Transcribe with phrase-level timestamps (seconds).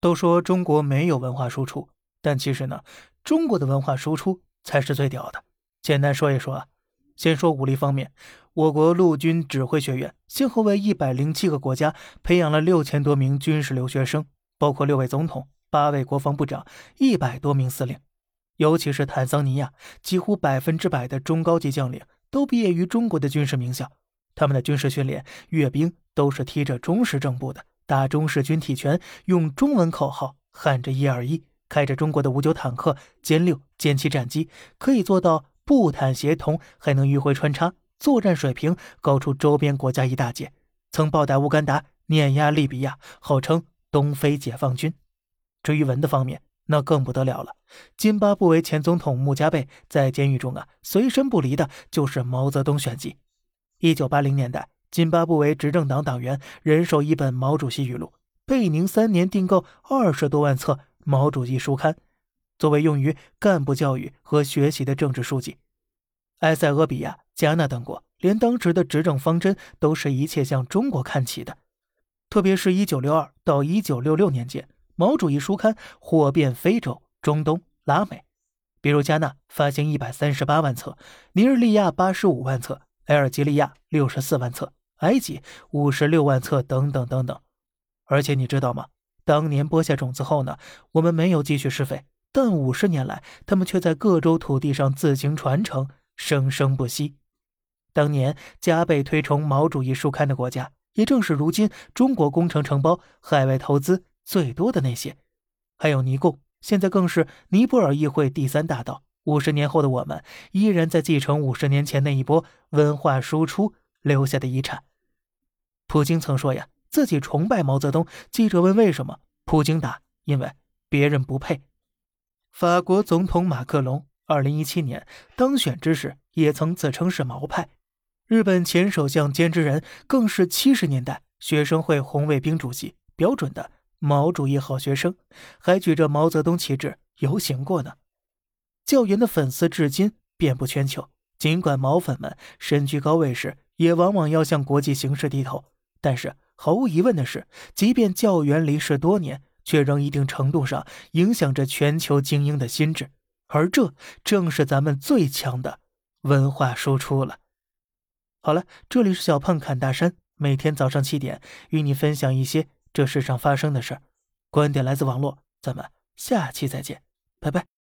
[0.00, 1.88] 都说中国没有文化输出，
[2.22, 2.82] 但其实呢，
[3.22, 5.44] 中国的文化输出才是最屌的。
[5.82, 6.66] 简单说一说啊，
[7.16, 8.12] 先说武力方面，
[8.54, 14.24] 我国陆军指挥学院先后为一百零七个国家培养了六千多名军事留学生，
[14.58, 16.66] 包括六位总统、八位国防部长、
[16.98, 17.98] 一百多名司令。
[18.56, 19.72] 尤其是坦桑尼亚，
[20.02, 23.90] 几乎百分之百的中高级将领都毕业于中国的军事名校。
[24.34, 40.52] 他们的军事训练、阅兵都是踢着中式正步的，打中式军体拳，用中文口号喊着“一二一”，开着中国的五九坦克、歼六、歼七战机，可以做到步坦协同，还能迂回穿插，作战水平高出周边国家一大截。
[40.92, 44.94] 曾暴打乌干达，碾压利比亚，号称“东非解放军”。
[45.64, 47.56] 至于文的方面，那更不得了了。
[47.96, 53.16] 津巴布韦前总统穆加贝在监狱中啊，随身不离的就是毛泽东选集。
[53.80, 58.12] 一九八零年代，津巴布韦执政党党员人手一本毛主席语录，
[58.44, 61.96] 贝宁三年订购二十多万册毛主席书刊，
[62.58, 65.58] 作为用于干部教育和学习的政治书籍。
[66.40, 71.58] 埃塞俄比亚、加纳等国，连当时的执政方针都是一切向中国看齐的，
[72.28, 74.68] 特别是一九六二到一九六六年间。
[74.96, 78.24] 毛主义书刊火遍非洲、中东、拉美，
[78.80, 80.98] 比如加纳发行一百三十八万册，
[81.32, 87.38] 尼日利亚八十五万册，埃尔及利亚六十四万册，埃及五十六万册，等等等等。
[88.06, 88.86] 而且你知道吗？
[89.24, 90.56] 当年播下种子后呢，
[90.92, 97.16] 我们没有继续施肥，但五十年来，他们却在各州土地上自行传承，生生不息。
[97.92, 104.04] 当年加倍推崇毛主义书刊的国家，也正是如今中国工程承包、海外投资。
[104.24, 105.16] 最多的那些，
[105.76, 109.02] 还有尼贡，现在更是尼泊尔议会第三大道。
[109.24, 114.84] 五十年后的我们，依然在继承五十年前那一波文化输出留下的遗产。
[115.90, 118.06] 普京曾说呀，自己崇拜毛泽东。
[118.30, 120.52] 记者问为什么，普京答：因为
[120.88, 121.62] 别人不配。
[122.52, 127.70] 法国总统马克龙二零一七年当选之时，也曾自称是毛派。
[128.28, 133.72] 日本前首相菅直人更是七十年代学生会红卫兵主席，标准的。
[133.98, 135.16] 毛主义好学生
[135.58, 137.94] 还举着毛泽东旗帜游行过呢，
[138.84, 141.10] 教员的粉丝至今遍布全球。
[141.36, 145.64] 尽管毛粉们身居高位时，也往往要向国际形势低头，
[146.00, 153.10] 但是毫无疑问的是，即便教员离世多年，却仍一定程度上影响着全球精英的心智。
[153.48, 155.80] 而这正是咱们最强的
[156.22, 157.38] 文化输出了。
[158.42, 161.40] 好了，这里是小胖侃大山，每天早上七点
[161.70, 162.68] 与你分享一些。
[162.92, 164.02] 这世上发生的事儿，
[164.50, 167.02] 观点来自网络，咱们下期再见，
[167.38, 167.79] 拜拜。